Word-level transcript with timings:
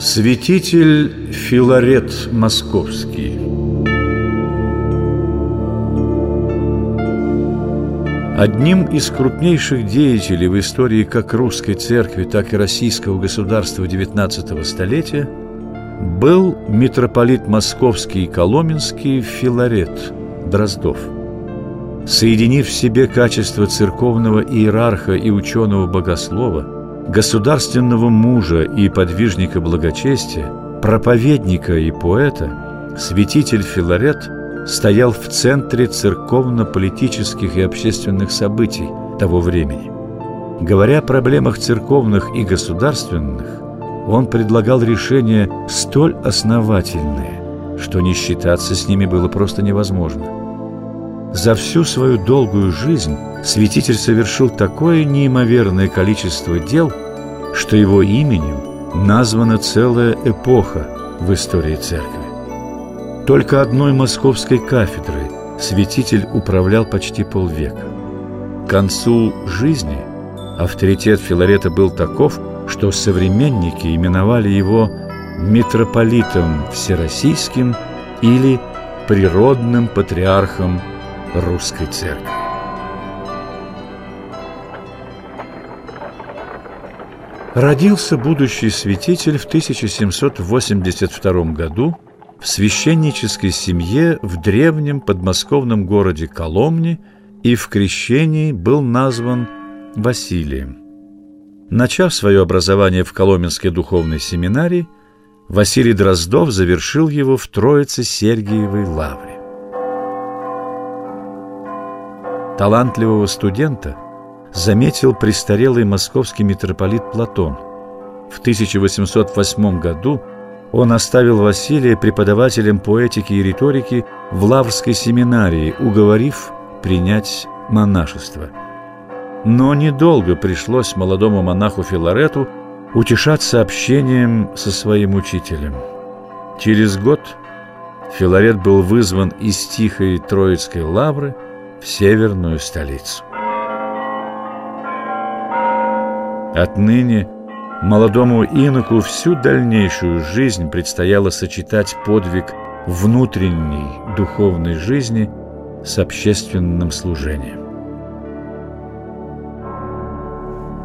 Святитель 0.00 1.30
Филарет 1.30 2.32
Московский 2.32 3.38
Одним 8.38 8.86
из 8.86 9.10
крупнейших 9.10 9.84
деятелей 9.84 10.48
в 10.48 10.58
истории 10.58 11.04
как 11.04 11.34
русской 11.34 11.74
церкви, 11.74 12.24
так 12.24 12.54
и 12.54 12.56
российского 12.56 13.20
государства 13.20 13.84
XIX 13.84 14.64
столетия 14.64 15.28
был 16.18 16.56
митрополит 16.66 17.46
Московский 17.46 18.24
и 18.24 18.26
Коломенский 18.26 19.20
Филарет 19.20 20.14
Дроздов. 20.50 20.96
Соединив 22.06 22.68
в 22.68 22.72
себе 22.72 23.06
качество 23.06 23.66
церковного 23.66 24.40
иерарха 24.40 25.12
и 25.12 25.28
ученого-богослова, 25.28 26.79
государственного 27.08 28.08
мужа 28.08 28.62
и 28.62 28.88
подвижника 28.88 29.60
благочестия, 29.60 30.46
проповедника 30.82 31.74
и 31.74 31.90
поэта, 31.90 32.96
святитель 32.98 33.62
Филарет– 33.62 34.28
стоял 34.66 35.12
в 35.12 35.28
центре 35.28 35.86
церковно-политических 35.86 37.56
и 37.56 37.62
общественных 37.62 38.30
событий 38.30 38.88
того 39.18 39.40
времени. 39.40 39.90
Говоря 40.60 40.98
о 40.98 41.02
проблемах 41.02 41.58
церковных 41.58 42.34
и 42.34 42.44
государственных, 42.44 43.60
он 44.06 44.26
предлагал 44.26 44.82
решения 44.82 45.50
столь 45.68 46.16
основательные, 46.24 47.78
что 47.78 48.00
не 48.00 48.12
считаться 48.12 48.74
с 48.74 48.88
ними 48.88 49.06
было 49.06 49.28
просто 49.28 49.62
невозможно. 49.62 50.26
За 51.32 51.54
всю 51.54 51.84
свою 51.84 52.22
долгую 52.24 52.72
жизнь 52.72 53.16
святитель 53.44 53.96
совершил 53.96 54.48
такое 54.48 55.04
неимоверное 55.04 55.88
количество 55.88 56.58
дел, 56.58 56.92
что 57.54 57.76
его 57.76 58.02
именем 58.02 59.06
названа 59.06 59.58
целая 59.58 60.16
эпоха 60.24 60.86
в 61.20 61.32
истории 61.32 61.76
церкви. 61.76 63.24
Только 63.26 63.60
одной 63.60 63.92
московской 63.92 64.58
кафедрой 64.58 65.30
святитель 65.60 66.26
управлял 66.32 66.84
почти 66.84 67.22
полвека. 67.24 67.86
К 68.66 68.70
концу 68.70 69.32
жизни 69.46 69.98
авторитет 70.58 71.20
Филарета 71.20 71.70
был 71.70 71.90
таков, 71.90 72.38
что 72.68 72.92
современники 72.92 73.94
именовали 73.94 74.48
его 74.48 74.88
митрополитом 75.38 76.70
всероссийским 76.72 77.74
или 78.22 78.60
природным 79.08 79.88
патриархом 79.88 80.80
русской 81.34 81.86
церкви. 81.86 82.39
Родился 87.54 88.16
будущий 88.16 88.70
святитель 88.70 89.36
в 89.36 89.44
1782 89.44 91.44
году 91.52 91.96
в 92.38 92.46
священнической 92.46 93.50
семье 93.50 94.20
в 94.22 94.40
древнем 94.40 95.00
подмосковном 95.00 95.84
городе 95.84 96.28
Коломне 96.28 97.00
и 97.42 97.56
в 97.56 97.66
крещении 97.66 98.52
был 98.52 98.82
назван 98.82 99.48
Василием. 99.96 100.78
Начав 101.70 102.14
свое 102.14 102.40
образование 102.40 103.02
в 103.02 103.12
Коломенской 103.12 103.70
духовной 103.70 104.20
семинарии, 104.20 104.86
Василий 105.48 105.92
Дроздов 105.92 106.52
завершил 106.52 107.08
его 107.08 107.36
в 107.36 107.48
Троице-Сергиевой 107.48 108.84
лавре. 108.84 109.40
Талантливого 112.56 113.26
студента 113.26 113.96
заметил 114.52 115.14
престарелый 115.14 115.84
московский 115.84 116.44
митрополит 116.44 117.10
Платон. 117.12 117.56
В 118.30 118.38
1808 118.40 119.80
году 119.80 120.20
он 120.72 120.92
оставил 120.92 121.38
Василия 121.38 121.96
преподавателем 121.96 122.78
поэтики 122.78 123.32
и 123.32 123.42
риторики 123.42 124.04
в 124.30 124.44
Лаврской 124.44 124.94
семинарии, 124.94 125.74
уговорив 125.78 126.52
принять 126.82 127.46
монашество. 127.68 128.50
Но 129.44 129.74
недолго 129.74 130.36
пришлось 130.36 130.96
молодому 130.96 131.42
монаху 131.42 131.82
Филарету 131.82 132.46
утешаться 132.94 133.60
общением 133.60 134.50
со 134.54 134.70
своим 134.70 135.14
учителем. 135.14 135.74
Через 136.58 136.98
год 136.98 137.20
Филарет 138.18 138.62
был 138.62 138.82
вызван 138.82 139.30
из 139.40 139.66
тихой 139.66 140.18
Троицкой 140.18 140.82
лавры 140.82 141.34
в 141.80 141.86
северную 141.86 142.58
столицу. 142.58 143.24
Отныне– 146.54 147.28
Молодому 147.82 148.44
иноку 148.44 149.00
всю 149.00 149.34
дальнейшую 149.34 150.20
жизнь 150.20 150.68
предстояло 150.68 151.30
сочетать 151.30 151.96
подвиг 152.04 152.52
внутренней 152.86 153.88
духовной 154.18 154.74
жизни 154.74 155.30
с 155.82 155.98
общественным 155.98 156.90
служением. 156.90 157.60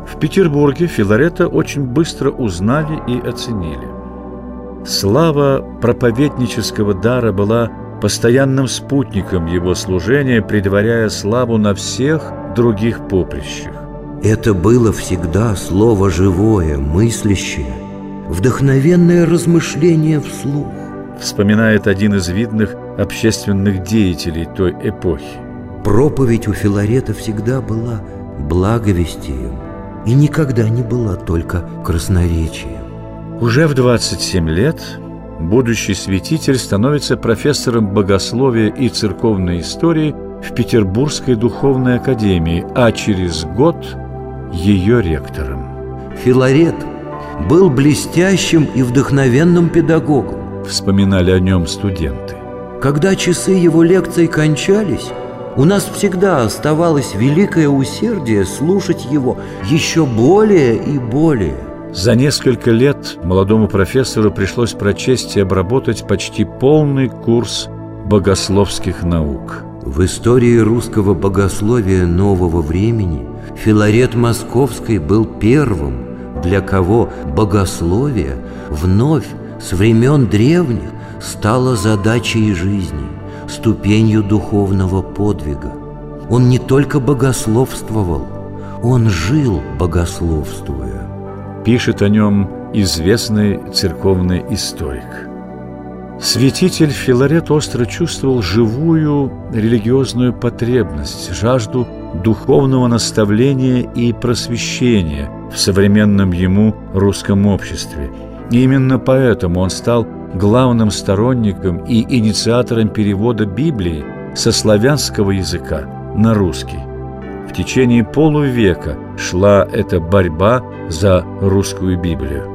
В 0.08 0.18
Петербурге 0.22 0.88
Филарета 0.88 1.50
очень 1.50 1.84
быстро 1.84 2.32
узнали 2.32 2.97
и 3.08 3.20
оценили. 3.20 3.88
Слава 4.86 5.59
проповеднического 5.82 6.94
дара 6.94 7.34
была 7.34 7.70
постоянным 8.02 8.70
спутником 8.70 9.47
его 9.47 9.76
служения, 9.76 10.42
предваряя 10.42 11.09
славу 11.09 11.58
на 11.58 11.74
всех 11.74 12.32
других 12.56 13.06
поприщах. 13.09 13.84
Это 14.24 14.53
было 14.53 14.92
всегда 14.92 15.56
слово 15.56 16.09
живое, 16.09 16.78
мыслящее, 16.78 17.74
вдохновенное 18.30 19.26
размышление 19.26 20.20
вслух. 20.20 20.68
Вспоминает 21.20 21.88
один 21.88 22.16
из 22.16 22.28
видных 22.30 22.76
общественных 22.98 23.84
деятелей 23.84 24.48
той 24.56 24.72
эпохи. 24.84 25.40
Проповедь 25.84 26.48
у 26.48 26.53
Филарета 26.53 27.14
всегда 27.14 27.62
была 27.62 28.02
благовестием 28.40 29.59
и 30.06 30.14
никогда 30.14 30.68
не 30.70 30.82
была 30.82 31.16
только 31.16 31.64
красноречием. 31.86 33.42
Уже 33.42 33.68
в 33.68 33.74
27 33.74 34.50
лет 34.50 34.82
будущий 35.40 35.94
святитель 35.94 36.58
становится 36.58 37.18
профессором 37.18 37.94
богословия 37.94 38.70
и 38.70 38.90
церковной 38.90 39.59
истории 39.59 40.16
в 40.42 40.53
Петербургской 40.56 41.36
духовной 41.36 41.97
академии, 41.97 42.66
а 42.76 42.92
через 42.92 43.44
год– 43.44 43.76
ее 44.55 45.01
ректором. 45.01 45.66
Филарет 46.23 46.75
был 47.49 47.69
блестящим 47.69 48.63
и 48.63 48.81
вдохновенным 48.81 49.69
педагогом. 49.69 50.63
Вспоминали 50.66 51.31
о 51.31 51.39
нем 51.39 51.67
студенты. 51.67 52.35
Когда 52.81 53.16
часы 53.16 53.51
его 53.51 53.83
лекций 53.83 54.27
кончались, 54.27 55.11
у 55.57 55.66
нас 55.66 55.89
всегда 55.93 56.43
оставалось 56.43 57.16
великое 57.16 57.67
усердие 57.67 58.45
слушать 58.45 59.05
его 59.11 59.38
еще 59.69 60.05
более 60.05 60.75
и 60.77 60.97
более. 60.97 61.57
За 61.93 62.16
несколько 62.16 62.72
лет 62.72 63.17
молодому 63.23 63.67
профессору 63.67 64.31
пришлось 64.31 64.73
прочесть 64.73 65.37
и 65.37 65.41
обработать 65.41 66.07
почти 66.07 66.43
полный 66.43 67.09
курс 67.09 67.69
богословских 68.05 69.03
наук. 69.03 69.63
В 69.85 70.03
истории 70.03 70.57
русского 70.57 71.13
богословия 71.13 72.06
нового 72.06 72.62
времени– 72.62 73.25
Филарет 73.56 74.16
Московский 74.16 75.00
был 75.00 75.25
первым, 75.25 76.41
для 76.44 76.62
кого 76.62 77.09
богословие 77.35 78.38
вновь 78.69 79.28
с 79.59 79.73
времен 79.73 80.28
древних 80.28 80.91
стало 81.22 81.75
задачей 81.75 82.53
жизни, 82.53 83.07
ступенью 83.47 84.23
духовного 84.23 85.01
подвига. 85.01 85.73
Он 86.29 86.50
не 86.50 86.59
только 86.59 87.00
богословствовал, 87.00 88.28
он 88.84 89.09
жил 89.09 89.62
богословствуя. 89.79 91.07
Пишет 91.63 92.02
о 92.02 92.09
нем 92.09 92.50
известный 92.73 93.59
церковный 93.73 94.43
историк. 94.49 95.34
Святитель 96.20 96.91
Филарет 96.91 97.52
остро 97.52 97.85
чувствовал 97.85 98.41
живую 98.41 99.32
религиозную 99.53 100.34
потребность, 100.34 101.34
жажду 101.35 101.85
духовного 102.23 102.88
наставления 102.88 103.82
и 103.91 104.14
просвещения 104.14 105.29
в 105.52 105.59
современном 105.59 106.32
ему 106.32 106.73
русском 106.94 107.46
обществе. 107.47 108.12
И 108.50 108.64
именно 108.64 108.97
поэтому 108.97 109.59
он 109.59 109.70
стал 109.70 110.08
главным 110.34 110.90
сторонником 110.90 111.79
и 111.85 112.02
инициатором 112.18 112.90
перевода 112.90 113.46
Библии 113.46 114.06
со 114.35 114.52
славянского 114.52 115.32
языка 115.32 116.14
на 116.16 116.34
русский. 116.34 116.79
В 117.50 117.53
течение 117.53 118.03
полувека 118.03 118.97
шла 119.18 119.68
эта 119.72 120.00
борьба 120.00 120.64
за 120.90 121.26
русскую 121.41 122.00
Библию. 122.00 122.54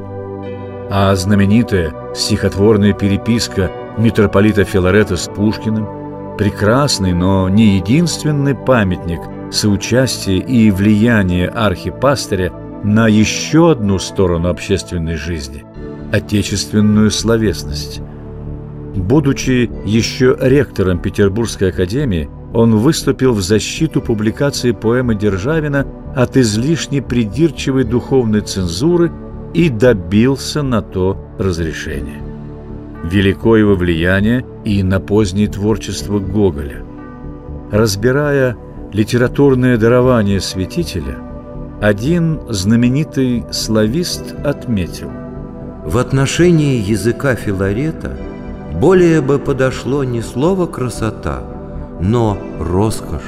А 0.93 1.15
знаменитая 1.15 1.93
стихотворная 2.13 2.91
переписка 2.91 3.71
митрополита 3.97 4.65
Филарета 4.65 5.15
с 5.15 5.29
Пушкиным– 5.29 5.87
прекрасный, 6.37 7.13
но 7.13 7.47
не 7.47 7.77
единственный 7.77 8.55
памятник– 8.55 9.21
соучастие 9.51 10.39
и 10.39 10.69
влияние 10.69 11.47
архипастыря 11.47 12.51
на 12.83 13.07
еще 13.07 13.71
одну 13.71 13.99
сторону 13.99 14.49
общественной 14.49 15.15
жизни 15.15 15.63
отечественную 16.11 17.09
словесность. 17.09 18.01
Будучи 18.93 19.71
еще 19.85 20.35
ректором 20.41 20.99
Петербургской 20.99 21.69
академии, 21.69 22.29
он 22.53 22.75
выступил 22.75 23.31
в 23.31 23.41
защиту 23.41 24.01
публикации 24.01 24.73
поэмы 24.73 25.15
Державина 25.15 25.87
от 26.13 26.35
излишне 26.35 27.01
придирчивой 27.01 27.85
духовной 27.85 28.41
цензуры 28.41 29.09
и 29.53 29.69
добился 29.69 30.61
на 30.61 30.81
то 30.81 31.17
разрешения. 31.37 32.21
Велико 33.03 33.57
его 33.57 33.75
влияние 33.75 34.45
и 34.63 34.83
на 34.83 34.99
позднее 34.99 35.47
творчество 35.47 36.19
Гоголя. 36.19 36.83
Разбирая 37.71 38.55
литературное 38.93 39.77
дарование 39.77 40.39
святителя, 40.39 41.17
один 41.81 42.41
знаменитый 42.49 43.45
славист 43.51 44.35
отметил 44.43 45.09
В 45.85 45.97
отношении 45.97 46.77
языка 46.77 47.35
Филарета 47.35 48.15
более 48.79 49.21
бы 49.21 49.39
подошло 49.39 50.03
не 50.03 50.21
слово 50.21 50.67
«красота», 50.67 51.43
но 51.99 52.37
роскошь. 52.59 53.21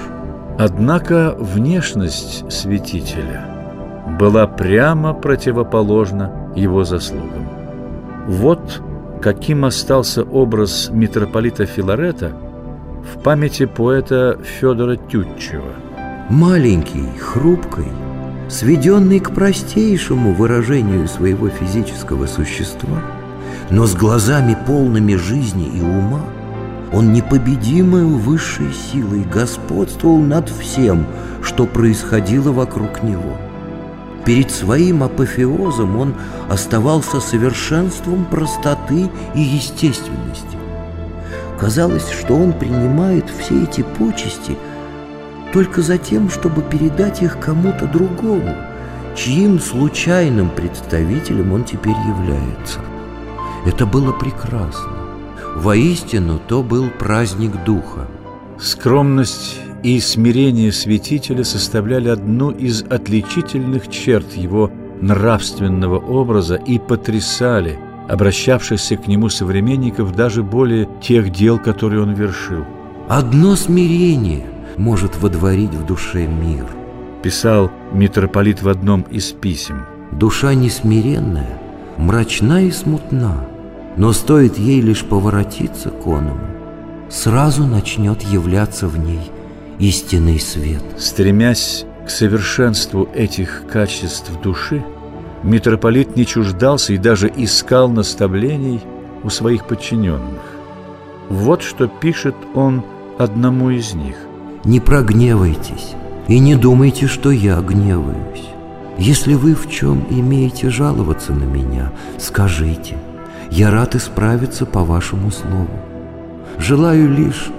Однако 0.60 1.36
внешность 1.40 2.52
святителя 2.52 3.63
была 4.20 4.48
прямо 4.48 5.14
противоположна 5.14 6.32
его 6.56 6.84
заслугам. 6.84 7.48
Вот 8.28 8.82
каким 9.22 9.66
остался 9.66 10.24
образ 10.24 10.90
митрополита 10.92 11.66
Филарета 11.66 12.32
в 13.14 13.22
памяти 13.22 13.66
поэта 13.66 14.38
Федора 14.44 14.96
Тютчева. 14.96 15.74
Маленький, 16.30 17.08
хрупкий, 17.20 17.92
сведенный 18.50 19.20
к 19.20 19.32
простейшему 19.32 20.34
выражению 20.34 21.08
своего 21.08 21.50
физического 21.50 22.26
существа, 22.26 23.02
но 23.70 23.86
с 23.86 23.96
глазами 23.96 24.58
полными 24.68 25.16
жизни 25.16 25.68
и 25.68 25.82
ума– 25.82 26.22
он 26.94 27.12
непобедимой 27.12 28.06
высшей 28.06 28.72
силой 28.72 29.24
господствовал 29.24 30.20
над 30.20 30.48
всем, 30.48 31.08
что 31.42 31.66
происходило 31.66 32.52
вокруг 32.52 33.02
него. 33.02 33.36
Перед 34.26 34.52
своим 34.52 35.04
апофеозом 35.04 35.98
он 35.98 36.16
оставался 36.50 37.20
совершенством 37.20 38.26
простоты 38.26 39.10
и 39.36 39.42
естественности. 39.42 40.58
Казалось, 41.60 42.10
что 42.10 42.36
он 42.36 42.54
принимает 42.54 43.26
все 43.30 43.64
эти 43.64 43.82
почести 43.82 44.58
только 45.52 45.82
за 45.82 45.98
тем, 45.98 46.30
чтобы 46.30 46.62
передать 46.62 47.22
их 47.22 47.40
кому-то 47.40 47.86
другому, 47.86 48.56
чьим 49.16 49.60
случайным 49.60 50.50
представителем 50.50 51.54
он 51.54 51.64
теперь 51.64 51.96
является. 52.08 52.80
Это 53.66 53.86
было 53.86 54.12
прекрасно. 54.12 54.92
Воистину, 55.56 56.40
то 56.40 56.64
был 56.64 56.90
праздник 56.90 57.64
Духа. 57.64 58.08
Скромность 58.60 59.60
и 59.84 60.00
смирение 60.00 60.72
святителя 60.72 61.44
составляли 61.44 62.08
одну 62.08 62.52
из 62.52 62.84
отличительных 62.84 63.90
черт 63.90 64.34
его 64.34 64.72
нравственного 65.02 66.00
образа 66.00 66.56
и 66.56 66.80
потрясали 66.80 67.78
обращавшихся 68.08 68.96
к 68.96 69.08
нему 69.08 69.28
современников 69.30 70.16
даже 70.16 70.42
более 70.42 70.88
тех 71.02 71.32
дел, 71.32 71.60
которые 71.60 72.02
он 72.02 72.14
вершил. 72.14 72.66
«Одно 73.10 73.58
смирение 73.58 74.46
может 74.78 75.22
водворить 75.22 75.74
в 75.74 75.86
душе 75.86 76.28
мир», 76.28 76.66
писал 77.22 77.70
митрополит 77.92 78.62
в 78.62 78.70
одном 78.70 79.02
из 79.02 79.32
писем. 79.34 79.86
«Душа 80.12 80.54
несмиренная, 80.54 81.60
мрачна 81.98 82.64
и 82.64 82.72
смутна, 82.72 83.46
но 83.98 84.14
стоит 84.14 84.58
ей 84.58 84.80
лишь 84.80 85.04
поворотиться 85.04 85.90
к 85.90 86.08
оному, 86.08 86.48
сразу 87.10 87.66
начнет 87.66 88.22
являться 88.22 88.88
в 88.88 88.98
ней 88.98 89.32
истинный 89.80 90.40
свет. 90.40 90.84
Стремясь 90.98 91.86
к 92.06 92.10
совершенству 92.10 93.08
этих 93.14 93.64
качеств 93.72 94.32
души, 94.42 94.84
митрополит 95.44 96.16
не 96.16 96.26
чуждался 96.26 96.94
и 96.94 96.98
даже 96.98 97.32
искал 97.36 97.90
наставлений 97.90 98.82
у 99.24 99.30
своих 99.30 99.66
подчиненных. 99.68 100.42
Вот 101.30 101.62
что 101.62 101.88
пишет 101.88 102.36
он 102.54 102.84
одному 103.18 103.70
из 103.70 103.94
них. 103.94 104.16
«Не 104.66 104.80
прогневайтесь 104.80 105.94
и 106.28 106.40
не 106.40 106.56
думайте, 106.56 107.08
что 107.08 107.32
я 107.32 107.60
гневаюсь. 107.60 108.46
Если 108.98 109.34
вы 109.34 109.56
в 109.56 109.70
чем 109.70 110.06
имеете 110.10 110.70
жаловаться 110.70 111.34
на 111.34 111.44
меня, 111.44 111.92
скажите– 112.18 112.98
я 113.54 113.70
рад 113.70 113.94
исправиться 113.94 114.66
по 114.66 114.84
вашему 114.84 115.30
слову. 115.30 115.70
Желаю 116.58 117.08
лишь, 117.08 117.52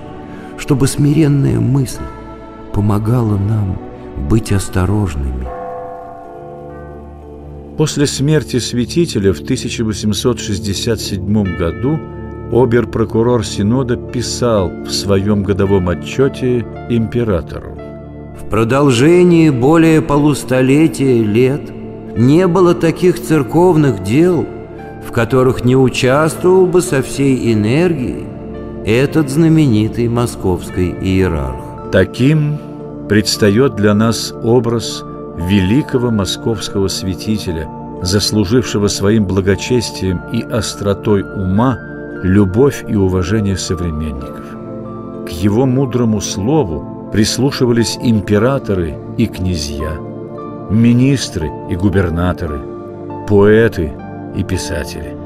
чтобы 0.59 0.87
смиренная 0.87 1.61
мысль 1.61 2.03
помогала 2.73 3.37
нам 3.37 3.79
быть 4.29 4.53
осторожными. 4.53 5.47
После 7.77 8.06
смерти 8.06 8.59
святителя 8.59 9.33
в 9.33 9.41
1867 9.41 11.56
году 11.56 11.99
обер-прокурор 12.53 13.45
Синода 13.45 13.97
писал 13.97 14.71
в 14.85 14.91
своем 14.91 15.43
годовом 15.43 15.89
отчете 15.89 16.65
императору. 16.89 17.77
В 18.41 18.49
продолжении 18.49 19.51
более 19.51 20.03
полустолетия 20.03 21.23
лет 21.23 21.62
не 22.17 22.47
было 22.47 22.75
таких 22.75 23.21
церковных 23.21 24.05
дел, 24.05 24.47
в 25.06 25.11
которых 25.11 25.65
не 25.65 25.77
участвовал 25.77 26.67
бы 26.67 26.81
со 26.81 27.03
всей 27.03 27.53
энергией 27.53 28.33
этот 28.84 29.31
знаменитый 29.31 30.08
московский 30.08 30.90
иерарх. 30.90 31.90
Таким 31.92 32.58
предстает 33.08 33.76
для 33.76 33.94
нас 33.94 34.32
образ 34.42 35.02
великого 35.36 36.10
московского 36.10 36.88
святителя, 36.88 37.69
заслужившего 38.02 38.88
своим 38.88 39.26
благочестием 39.26 40.20
и 40.32 40.42
остротой 40.42 41.22
ума 41.22 41.78
любовь 42.22 42.84
и 42.88 42.94
уважение 42.94 43.56
современников. 43.56 44.44
К 45.26 45.31
его 45.31 45.66
мудрому 45.66 46.20
слову 46.20 47.10
прислушивались 47.12 47.98
императоры 48.00 48.96
и 49.16 49.26
князья, 49.26 49.96
министры 50.70 51.50
и 51.70 51.76
губернаторы, 51.76 52.60
поэты– 53.28 53.92
и 54.36 54.42
писатели. 54.42 55.16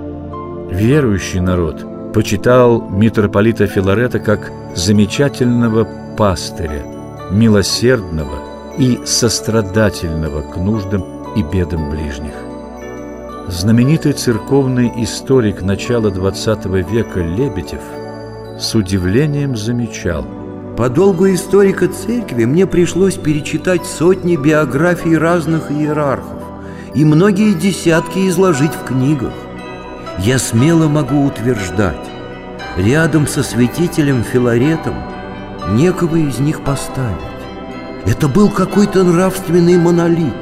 Верующий 0.71 1.41
народ 1.41 1.85
почитал 2.19 2.83
митрополита 2.91 3.69
Филарета 3.69 4.19
как 4.19 4.51
замечательного 4.75 5.87
пастыря, 6.17 6.83
милосердного 7.31 8.75
и 8.77 8.99
сострадательного 9.05 10.43
к 10.43 10.57
нуждам 10.57 11.05
и 11.37 11.45
бедам 11.45 11.91
ближних. 11.91 12.33
Знаменитый 13.47 14.15
церковный 14.15 14.93
историк 14.97 15.63
начала 15.63 16.09
XX 16.09 16.91
века 16.91 17.21
Лебедев 17.21 17.83
с 18.59 18.75
удивлением 18.75 19.57
замечал– 19.57 20.27
по 20.77 20.89
долгу 20.89 21.33
историка 21.33 21.87
церкви 21.87 22.47
мне 22.47 22.67
пришлось 22.67 23.15
перечитать 23.15 23.87
сотни 23.87 24.35
биографий 24.35 25.17
разных 25.17 25.71
иерархов 25.71 26.43
и 26.97 27.05
многие 27.05 27.53
десятки 27.53 28.29
изложить 28.29 28.75
в 28.75 28.87
книгах. 28.87 29.33
Я 30.21 30.41
смело 30.41 30.89
могу 30.89 31.25
утверждать, 31.25 32.08
рядом 32.77 33.27
со 33.27 33.43
святителем 33.43 34.23
Филаретом 34.25 34.95
некого 35.71 36.17
из 36.17 36.39
них 36.39 36.63
поставить. 36.63 37.19
Это 38.07 38.29
был 38.29 38.51
какой-то 38.51 39.03
нравственный 39.05 39.77
монолит, 39.77 40.35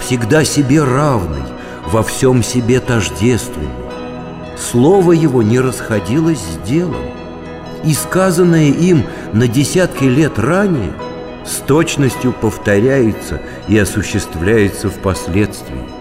всегда 0.00 0.44
себе 0.44 0.82
равный, 0.82 1.42
во 1.86 2.02
всем 2.02 2.42
себе 2.42 2.80
тождественный. 2.80 3.68
Слово 4.58 5.12
его 5.12 5.42
не 5.42 5.58
расходилось 5.58 6.40
с 6.40 6.68
делом, 6.68 7.02
и 7.84 7.94
сказанное 7.94 8.68
им 8.68 9.04
на 9.32 9.48
десятки 9.48 10.04
лет 10.04 10.38
ранее– 10.38 10.92
с 11.44 11.56
точностью 11.66 12.32
повторяется 12.32 13.40
и 13.68 13.78
осуществляется 13.78 14.90
впоследствии. 14.90 15.99